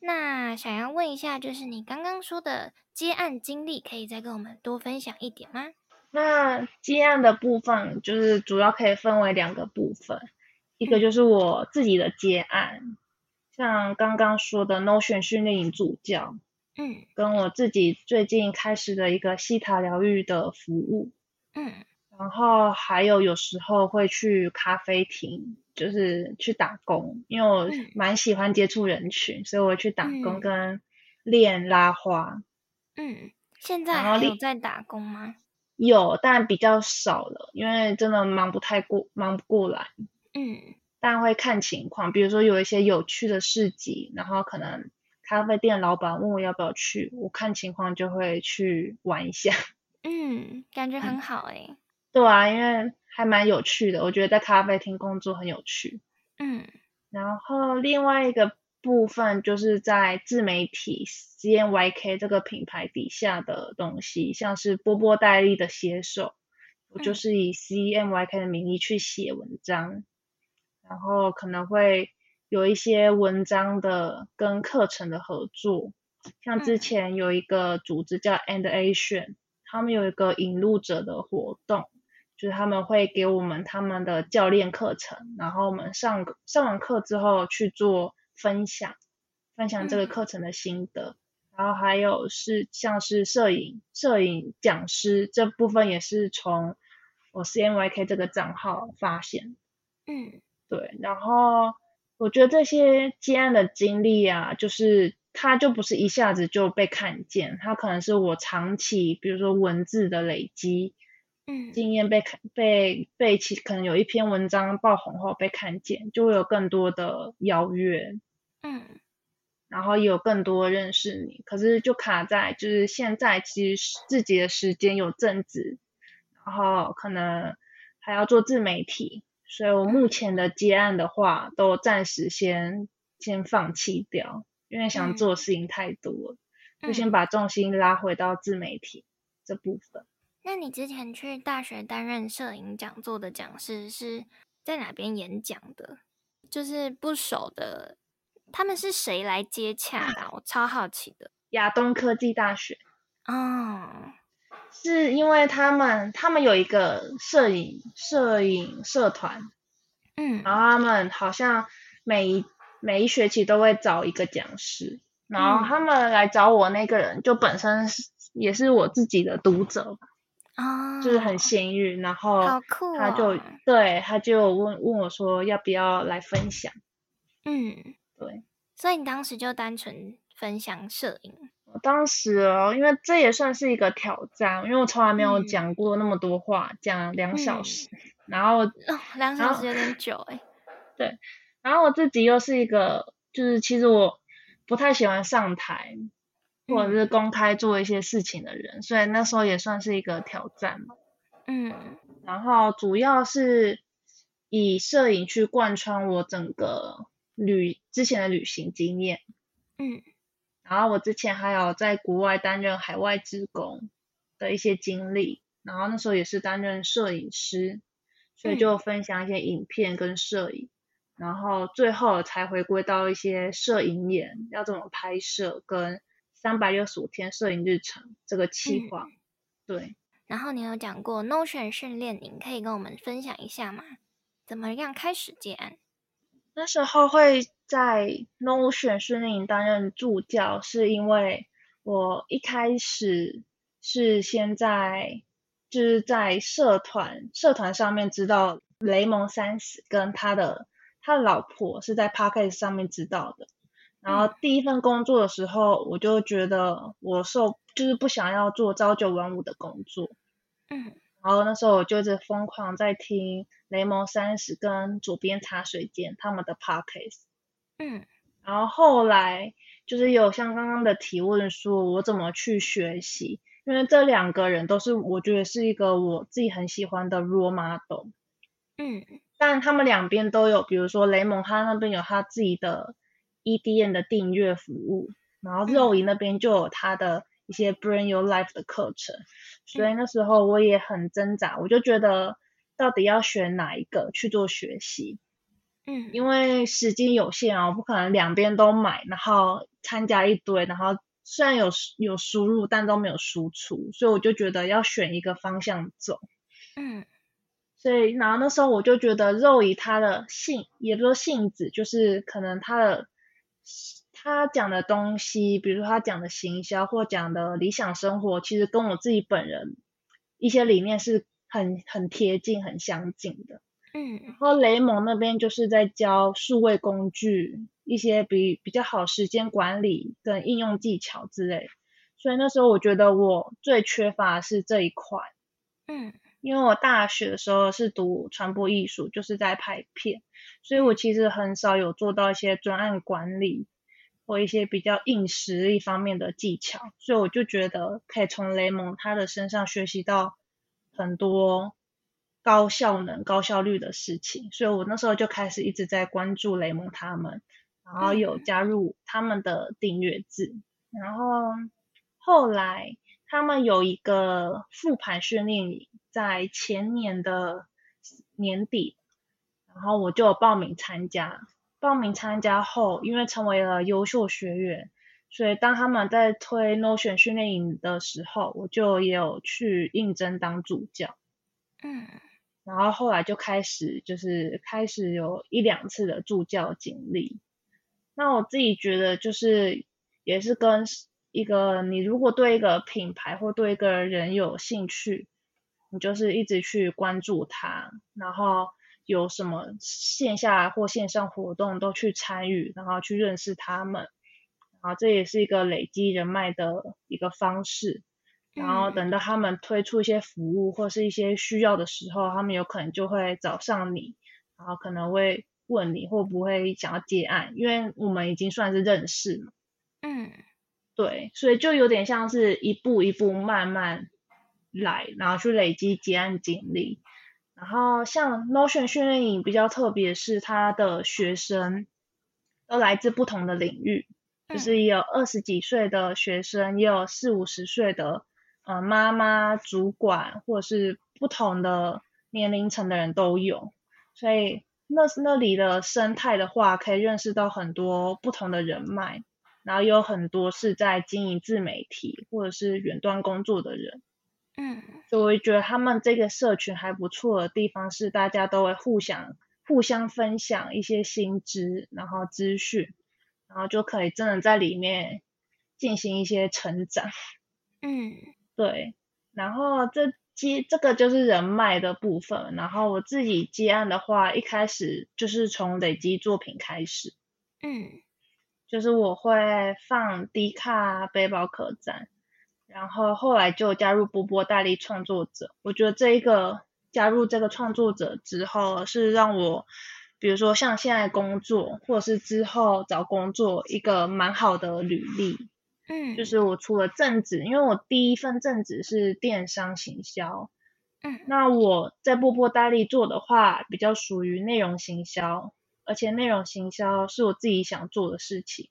[0.00, 5.66] 那想要问一下，就是你刚刚说的接案经历，可以再跟我们多分享一点吗？
[6.10, 10.20] 那接案的部分，就是主要可以分为两个部分，
[10.78, 12.96] 一个就是我自己的接案，
[13.56, 16.36] 像刚刚说的 Notion 训练营助教，
[16.76, 21.12] 嗯，跟我自己最近开始的一个西塔疗愈的服务，
[21.54, 21.84] 嗯。
[22.18, 30.80] 然后还有有时候会去咖啡厅，就是去打工，因为我蛮喜欢接触人群，所以我去打工跟
[31.22, 32.42] 练拉花。
[32.96, 35.34] 嗯，现在还有在打工吗？
[35.76, 39.88] 有，但比较少了，因为真的忙不太过，忙不过来。
[40.32, 44.90] 嗯，但会看情况，比如说有一些有趣的市集，然后可能
[45.24, 49.52] 咖啡店老板问我要不要去，我看情况就会去玩一下。
[50.06, 51.76] 嗯，感觉很好诶。
[52.14, 56.00] 对啊，因为还蛮有趣的，我觉得在咖啡厅工作很有趣。
[56.38, 56.64] 嗯，
[57.10, 66.34] 然后另外一个部分就是在自媒体 C N Y K 这个品牌底下的东西，像是波波代理的写手，
[66.88, 70.04] 我就是以 CMYK 的名义去写文章，
[70.88, 72.10] 然后可能会
[72.48, 75.92] 有一些文章的跟课程的合作，
[76.44, 81.84] 像之前有一个组织叫 And Asian，他们有一个引路者的活动。
[82.36, 88.94] 就是他们会给我们他们的教练课程，然后我们上上完课之后去做分享，
[89.56, 91.16] 分享这个课程的心得。
[91.56, 96.74] 然后还有是像是摄影摄影讲师这部分也是从
[97.32, 99.56] 我 CMYK 这个账号发现。
[100.06, 100.96] 嗯，对。
[101.00, 101.72] 然后
[102.16, 110.94] 我觉得这些接案的经历啊，就是它就不是一下子就被看见，它可能是我长期比如说文字的累积。
[111.46, 118.14] 嗯，经验被看被被其可能有一篇文章爆红后被看见，就会有更多的邀约，
[118.62, 118.82] 嗯，
[119.68, 121.42] 然后也有更多认识你。
[121.44, 125.78] 可是就卡在就是现在其实自己的时间有正值，
[126.46, 127.54] 然后可能
[127.98, 136.36] 还要做自媒体，所以我目前的接案的话都暂时先先放弃掉，因为想做的事情太多了，
[136.80, 139.04] 就先把重心拉回到自媒体
[139.44, 140.06] 这部分。
[140.46, 144.26] 那你之前去大学担任摄影讲座的讲师是
[144.62, 145.98] 在哪边演讲的？
[146.50, 147.96] 就是不熟的，
[148.52, 150.28] 他们是谁来接洽的？
[150.32, 151.30] 我超好奇的。
[151.50, 152.76] 亚东科技大学。
[153.26, 154.12] 哦，
[154.70, 159.40] 是因为他们他们有一个摄影摄影社团，
[160.16, 161.66] 嗯，然后他们好像
[162.04, 162.44] 每一
[162.80, 169.98] 每一学期都会找一个讲师，然后他们来找我那个人就本身是也是我自己的读者。
[170.54, 172.44] 啊，就是很幸运，然后
[172.96, 176.72] 他就对他就问问我说要不要来分享，
[177.44, 178.44] 嗯，对，
[178.76, 181.34] 所以你当时就单纯分享摄影。
[181.64, 187.88] 我当时哦，因为这也算是一个挑战，因为我从来没有讲过那么多话，讲两小时，
[188.26, 188.70] 然后
[189.16, 190.38] 两小时有点久哎，
[190.96, 191.18] 对，
[191.62, 194.20] 然后我自己又是一个，就是其实我
[194.68, 195.96] 不太喜欢上台。
[196.66, 200.94] 或者是公开做一些事情的人，所以那时候也算是一个挑战嘛。
[201.46, 201.74] 嗯，
[202.24, 203.80] 然后主要是
[204.48, 209.20] 以摄影去贯穿我整个旅之前的旅行经验。
[209.76, 210.02] 嗯，
[210.62, 213.90] 然后我之前还有在国外担任海外职工
[214.38, 217.82] 的一些经历，然后那时候也是担任摄影师，
[218.36, 220.70] 所以就分享一些影片跟摄影。
[221.16, 226.00] 然后最后才回归到一些摄影眼要怎么拍摄跟
[226.44, 229.06] 三百六十五天摄影日程这个计划。
[229.66, 229.96] 对。
[230.26, 233.82] 然后你有讲过 Notion 训练营，可以跟我们分享一下吗？
[234.46, 235.78] 怎么样开始接案？
[236.52, 241.48] 那时候会在 Notion 训练营担任助教，是因为
[241.82, 243.42] 我一开始
[243.80, 245.22] 是先在
[245.70, 250.68] 就是在社团社团上面知道雷蒙三十跟他的
[251.00, 253.46] 他的老婆是在 p a r k e 上面知道的。
[254.04, 260.10] 然后第一份工作的时候，我就觉得我受就是不想要做朝九晚五的工作，
[260.68, 267.22] 嗯，然后那时候我就一直疯狂在听雷蒙三十跟左边茶水间他们的 podcast，
[267.78, 268.04] 嗯，
[268.44, 269.54] 然后后来
[269.86, 273.40] 就是有像刚刚的提问说，我怎么去学习？
[273.64, 278.08] 因为这两个人都是我觉得是一个我自己很喜欢的 role model，
[278.76, 279.02] 嗯，
[279.38, 282.94] 但他们两边都有，比如说雷蒙他那边有他自己的。
[283.44, 289.14] EDN 的订阅服务，然后肉营那边就有他的一些 Bring Your Life 的课程，
[289.66, 292.38] 所以那时候我也很挣扎，我就觉得
[292.78, 295.18] 到底要选哪一个去做学习，
[295.84, 306.18] 嗯，因为时间有限啊，我不可能两边都买，然后参加一堆，然后虽然有有输入，但都没有输出，所以我就觉得要选一个方向走，
[306.76, 307.04] 嗯，
[307.76, 313.06] 所以然后那时候我就觉得肉姨他的性，也不说性子，就是可能他的。
[314.12, 319.76] 他讲的东西，比如说他讲的行销或讲的理想生活，其实跟我自己本人
[320.38, 323.60] 一些理念是很很贴近、很相近的。
[323.92, 331.68] 嗯，然后雷蒙那边就是在教数位工具，一些比比较好时间管理跟应用技巧之类。
[332.16, 335.18] 所以那时候我觉得我最缺乏是这一块。
[335.86, 336.12] 嗯，
[336.44, 340.22] 因为我大学的时候是读传播艺术，就是在拍片。
[340.62, 343.66] 所以我其实很少有做到一些专案管理
[344.26, 350.36] 或一些比较硬实力方面的技巧，所以我就觉得可以从雷蒙他的身上学习到
[350.94, 351.74] 很多
[352.42, 357.40] 高效能、高效率的事情，所以我那时候就开始一直在关注雷蒙他们，
[357.84, 360.54] 然后有加入他们的订阅制，
[360.90, 361.24] 然后
[362.18, 362.96] 后来
[363.34, 367.66] 他们有一个复盘训练营，在前年的
[368.36, 368.96] 年底。
[369.74, 371.40] 然后我就报名参加，
[371.80, 374.88] 报名参加后，因为成为了优秀学员，
[375.30, 381.16] 所以当他们在推 Notion 训练营的时候，我就也有去应征当助教。
[381.82, 382.06] 嗯，
[382.62, 387.40] 然后后来就开始就是开始有一两次的助教经历。
[388.14, 389.84] 那我自己觉得就是
[390.22, 390.84] 也是跟
[391.34, 395.28] 一个你如果对一个品牌或对一个人有兴趣，
[395.90, 398.68] 你就是一直去关注他，然后。
[399.06, 404.08] 有什么线下或线上活动都去参与，然后去认识他们，
[404.80, 408.02] 然后这也是一个累积人脉的一个方式。
[408.54, 414.16] 然后等到他们推出一些服务或是一些需要的时候，他们有可能就会找上你，
[414.56, 419.52] 然后可能会问你会不会想要接案，因为我们已经算是认识嘛。
[420.00, 420.32] 嗯，
[420.96, 424.08] 对，所以就有点像是一步一步慢慢
[424.70, 427.00] 来，然后去累积结案经历。
[427.54, 431.86] 然后像 Notion 训练营比较特别，是他的学生
[432.66, 434.06] 都来自不同的领域，
[434.48, 438.24] 就是有二十几岁的学生，也有四五十岁的
[438.64, 443.72] 呃妈妈、主管，或者是不同的年龄层的人都有。
[444.14, 449.22] 所以那那里的生态的话，可以认识到很多不同的人脉，
[449.64, 454.00] 然后有很多是在经营自媒体或者是远端工作的人。
[454.56, 462.94] 嗯，所以我觉得他们这个社群还不错的地方是，大家都会互相互相分享一些新知，然后资讯，
[463.48, 465.22] 然后就可以真的在里面
[465.76, 467.10] 进行一些成长。
[467.82, 468.12] 嗯，
[468.54, 468.94] 对。
[469.32, 472.54] 然后这接这个就是人脉的部分。
[472.54, 477.12] 然后我自己接案的话，一开始就是从累积作品开始。
[477.60, 477.90] 嗯，
[478.74, 482.08] 就是我会放低卡背包客栈。
[482.66, 489.64] 然后后来就加入波波大力创作者，我觉得这一个加入这个创作者之后，是让我，
[490.18, 495.38] 比如说像现在工作，或者是之后找工作一个蛮好的履历。
[495.88, 500.50] 嗯，就是我除了正职，因为我第一份正职是电商行销。
[501.04, 505.52] 嗯，那我在波波大力做的话，比较属于内容行销，
[505.84, 508.70] 而且内容行销是我自己想做的事情。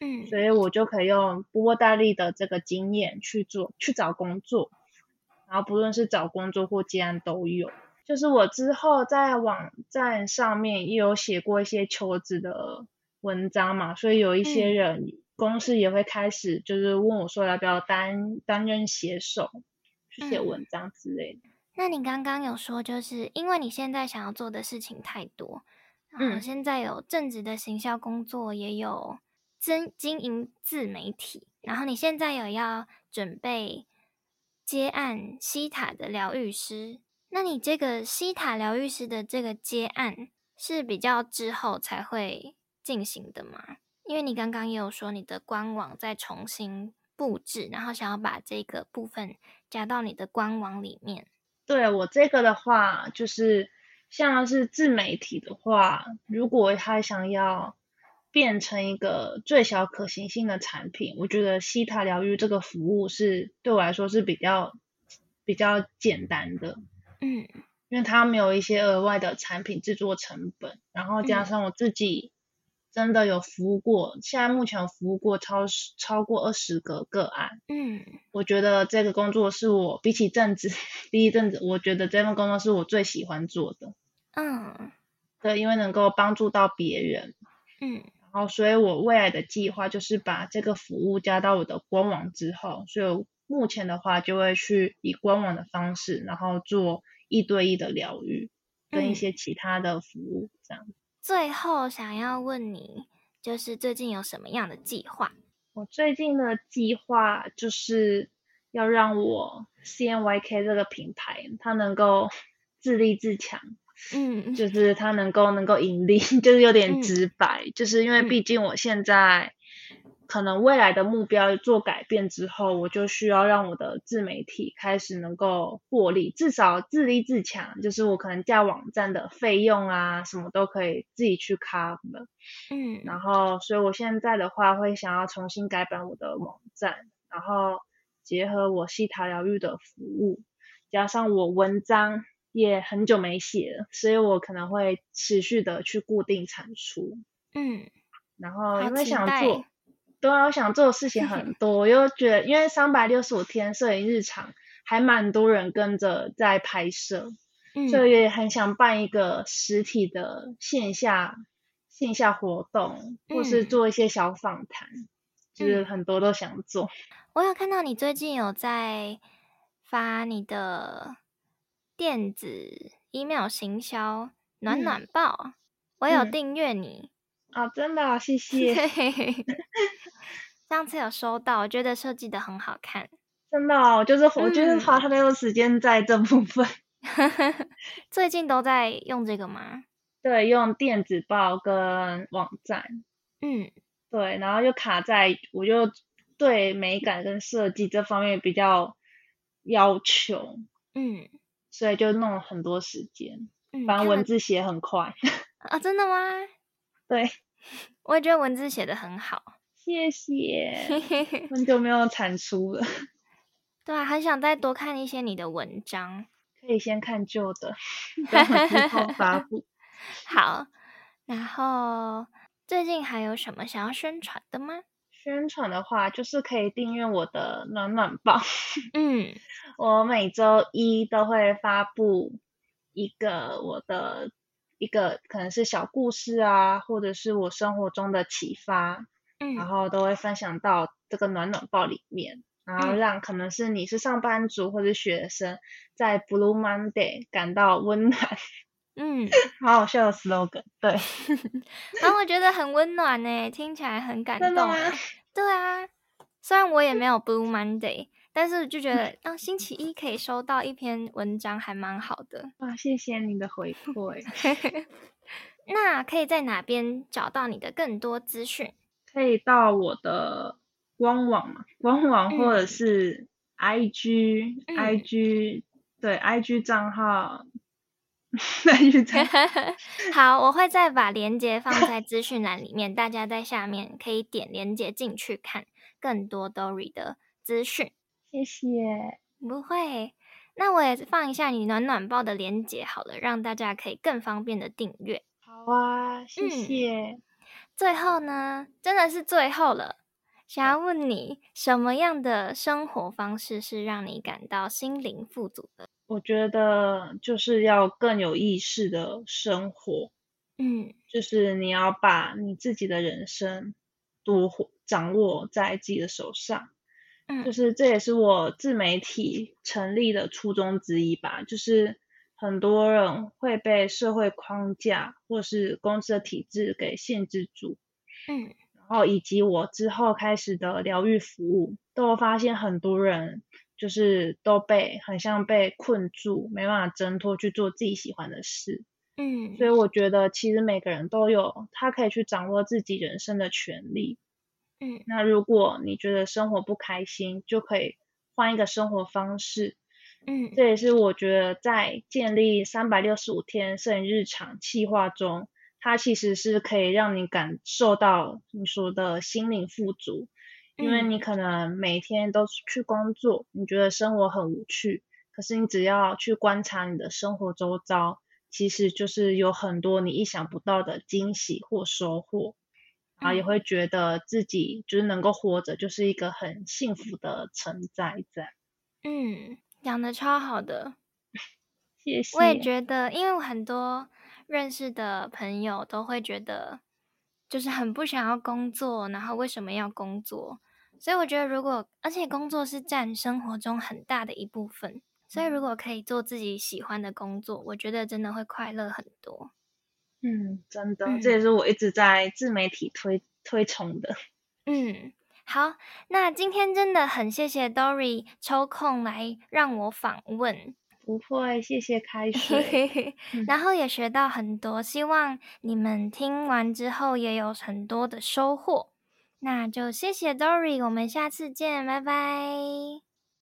[0.00, 4.70] 嗯，所以我就可以用波波大力的这个经验去做，去找工作，
[5.48, 7.70] 然后不论是找工作或接案都有。
[8.04, 12.84] 就是我之后在网站上面也有写过一些求职的
[13.20, 15.06] 文章嘛，所以有一些人
[15.36, 19.50] 公司也会开始就是问我说要不要担担任写手，
[20.10, 21.48] 去写文章之类的。
[21.76, 25.62] 那你刚刚有说，就是因为你现在想要做的事情太多，
[26.18, 29.18] 嗯，现在有正职的行销工作，也有
[29.58, 33.86] 经经营自媒体，然后你现在有要准备
[34.64, 37.00] 接案西塔的疗愈师。
[37.30, 43.78] 那你这个西塔疗愈师的这个接案是比较之后才会进行的吗？
[44.04, 49.36] 因为你刚刚也有说你的官网在重新布置，然后想要把这个部分
[49.70, 51.26] 加到你的官网里面。
[51.64, 53.70] 对我这个的话，就是
[54.12, 57.74] 像是自媒体的话，如果他想要
[58.30, 64.74] 变成一个最小可行性的产品，我觉得西塔疗愈这个服务是对我来说是比较
[65.46, 66.76] 比较简单的。
[67.22, 67.48] 嗯，
[67.88, 72.32] 因为它没有一些额外的产品制作成本，然后加上我自己
[72.92, 75.64] 真的有服务过，现在目前服务过超
[75.96, 77.62] 超过二十个个案。
[77.66, 80.68] 嗯，我觉得这个工作是我比起正职，
[81.10, 83.94] 第一正职，我觉得这份工作是我最喜欢做的。
[84.34, 84.92] 嗯，
[85.40, 87.34] 对，因为能够帮助到别人。
[87.80, 97.02] 嗯，然后所以我未来的计划就是把这个服务加到我的官网之后，所以目前的话就会去以官网的方式，然后做。
[97.34, 98.50] 一对一的疗愈
[98.90, 100.86] 跟一些其他的服务，这样。
[101.22, 103.06] 最后想要问你，
[103.40, 105.32] 就是最近有什么样的计划？
[105.72, 108.30] 我最近的计划就是
[108.70, 112.28] 要让我 CNYK 这个品牌，它能够
[112.82, 113.62] 自立自强。
[114.14, 119.52] 嗯，就是它能够能够盈利， 就是有点直白，就是因为毕竟我现在。
[120.28, 127.82] 可能未来的目标做改变之后，我就需要让我的自媒体开始能够获利，至少自立自强。
[127.82, 131.98] 就是我可能架网站的费用啊，什么都可以自己去 cover。
[132.70, 136.94] 嗯，然后，所以我现在的话会想要重新改版我的网站，
[137.30, 137.80] 然后
[138.24, 140.40] 结合我西塔疗愈的服务，
[140.90, 147.18] 加上我文章也很久没写了，所以我可能会持续的去固定产出。
[147.54, 147.90] 嗯，
[148.36, 149.64] 然后因为想做。
[150.20, 157.32] 对啊，我想做的事情很多，我又觉得，因为三百六十五天摄影日常，还蛮多人跟着在拍摄，
[157.90, 161.34] 所以也很想办一个实体的线下
[161.88, 164.88] 线下活动，或是做一些小访谈，
[165.54, 166.88] 就是很多都想做。
[167.32, 169.18] 我有看到你最近有在
[169.82, 171.16] 发你的
[171.96, 174.30] 电子 email 行销
[174.60, 175.52] 暖暖报，
[175.98, 177.10] 我有订阅你。
[177.54, 178.74] 哦，真的，谢谢。
[180.68, 183.08] 上次有收到，我觉得设计的很好看。
[183.50, 186.66] 真的，我就是我就是花太多时间在这部分。
[188.10, 189.84] 最近都在用这个吗？
[190.22, 193.04] 对，用电子报跟网站。
[193.42, 193.70] 嗯，
[194.10, 195.90] 对，然后又卡在，我就
[196.38, 198.96] 对美感跟设计这方面比较
[199.64, 200.56] 要求。
[200.94, 201.28] 嗯，
[201.72, 203.48] 所以就弄了很多时间。
[203.72, 205.12] 嗯，反正文字写很快。
[205.58, 206.12] 啊， 真的吗？
[207.08, 207.28] 对，
[208.04, 209.42] 我也觉得文字写的很好，
[209.74, 210.76] 谢谢。
[211.50, 212.86] 很久没有产出了，
[213.84, 216.26] 对啊，很想再多看一些你的文章，
[216.60, 217.74] 可以先看旧的，
[218.30, 219.64] 等会之后发布。
[220.26, 220.66] 好，
[221.26, 222.26] 然后
[222.66, 224.82] 最近还有什么想要宣传的吗？
[225.22, 228.40] 宣传的话，就是可以订阅我的暖暖报。
[228.94, 229.34] 嗯，
[229.78, 232.32] 我每周一都会发布
[232.92, 234.30] 一个我的。
[234.78, 239.06] 一个可能是小故事啊，或者是我生活中的启发，
[239.38, 245.58] 嗯，然后都会分享到这个暖暖包里面，然后让可能是你是上班族或者学生，
[245.94, 248.18] 在 Blue Monday 感到温暖，
[248.96, 249.28] 嗯，
[249.64, 250.90] 好好笑的 slogan，对，
[252.02, 254.54] 然后我觉得很温暖呢，听起来很感动，
[255.34, 255.86] 对啊，
[256.40, 258.08] 虽然我也没有 Blue Monday。
[258.34, 262.48] 但是就觉得，让星期一可以收到一篇文章还蛮好的。
[262.60, 264.24] 哇，谢谢你的回馈。
[265.66, 268.72] 那可以在哪边找到你的更多资讯？
[269.12, 270.56] 可以到我的
[270.96, 273.26] 官网嘛，官网或者是
[273.58, 275.62] IG，IG
[276.00, 277.44] 对 IG 账号
[278.32, 279.38] ，IG 账号。
[280.12, 285.66] 好，我会再把链接放在资讯栏里面，大家在下面可以点链接进去看
[286.00, 287.92] 更多 Dory 的资讯。
[288.30, 288.68] 谢谢，
[289.38, 290.14] 不会。
[290.54, 295.22] 那我也放一下你暖暖包的链接好了，让大家可以更方便的订阅。
[295.40, 297.18] 好啊，谢谢。
[297.76, 299.96] 最后呢，真的是最后了，
[300.46, 305.88] 想要问你，什么样的生活方式是让你感到心灵富足的？
[306.12, 310.12] 我觉得就是要更有意识的生活，
[310.58, 313.74] 嗯，就是你要把你自己的人生
[314.22, 314.50] 多
[314.84, 316.68] 掌握在自己的手上。
[317.26, 321.44] 嗯，就是这也是我自媒体成立的初衷之一吧。
[321.44, 321.98] 就是
[322.34, 327.78] 很多人会被社会框架或是公司的体制给限制住。
[328.28, 328.54] 嗯。
[328.74, 333.42] 然后，以及我之后开始的疗愈服务，都发现很多人
[333.82, 338.84] 就是都被很像被困住，没办法挣脱去做自己喜欢的事。
[339.16, 344.18] 嗯，所以我觉得其实每个人都有他可以去掌握自己人生的权利。
[344.78, 347.96] 嗯，那如果你觉得生活不开心，就可以
[348.36, 349.76] 换一个生活方式。
[350.24, 355.48] 嗯，这也是我觉得在建立三百六十五天摄影日常计划中。
[355.80, 360.28] 它其实是可以让你感受到你说的心灵富足，
[360.82, 368.20] 因为你可能每天都去工作，你觉得生活很无趣，可是你只要去观察你的生活周遭，
[368.50, 372.54] 其实就是有很多你意想不到的惊喜或收获，
[373.18, 378.52] 然后也会觉得自己就是能够活着，就是一个很幸福的存在在。
[379.04, 380.94] 嗯，讲的超好的，
[382.04, 382.36] 谢谢。
[382.36, 384.08] 我也觉得，因为很多。
[384.48, 386.80] 认识的朋友都会觉得，
[387.48, 390.60] 就是很不想要工作，然后为什么要工作？
[391.02, 399.50] 所以我觉得，如果而且工作是占生活中很大的一部分，所以如果可以做自己喜欢的工作，我觉得真的会快乐很多。
[400.22, 404.14] 嗯，真的，这也是我一直在自媒体推推崇的。
[404.66, 405.12] 嗯，
[405.44, 405.74] 好，
[406.06, 410.76] 那今天真的很谢谢 Dory 抽空来让我访问。
[411.04, 413.16] 不会，谢谢开水，
[413.48, 418.91] 然后也学到很多，希望你们听完之后也有很多的收获。
[419.44, 423.11] 那就谢谢 Dory，我们下次见，拜拜。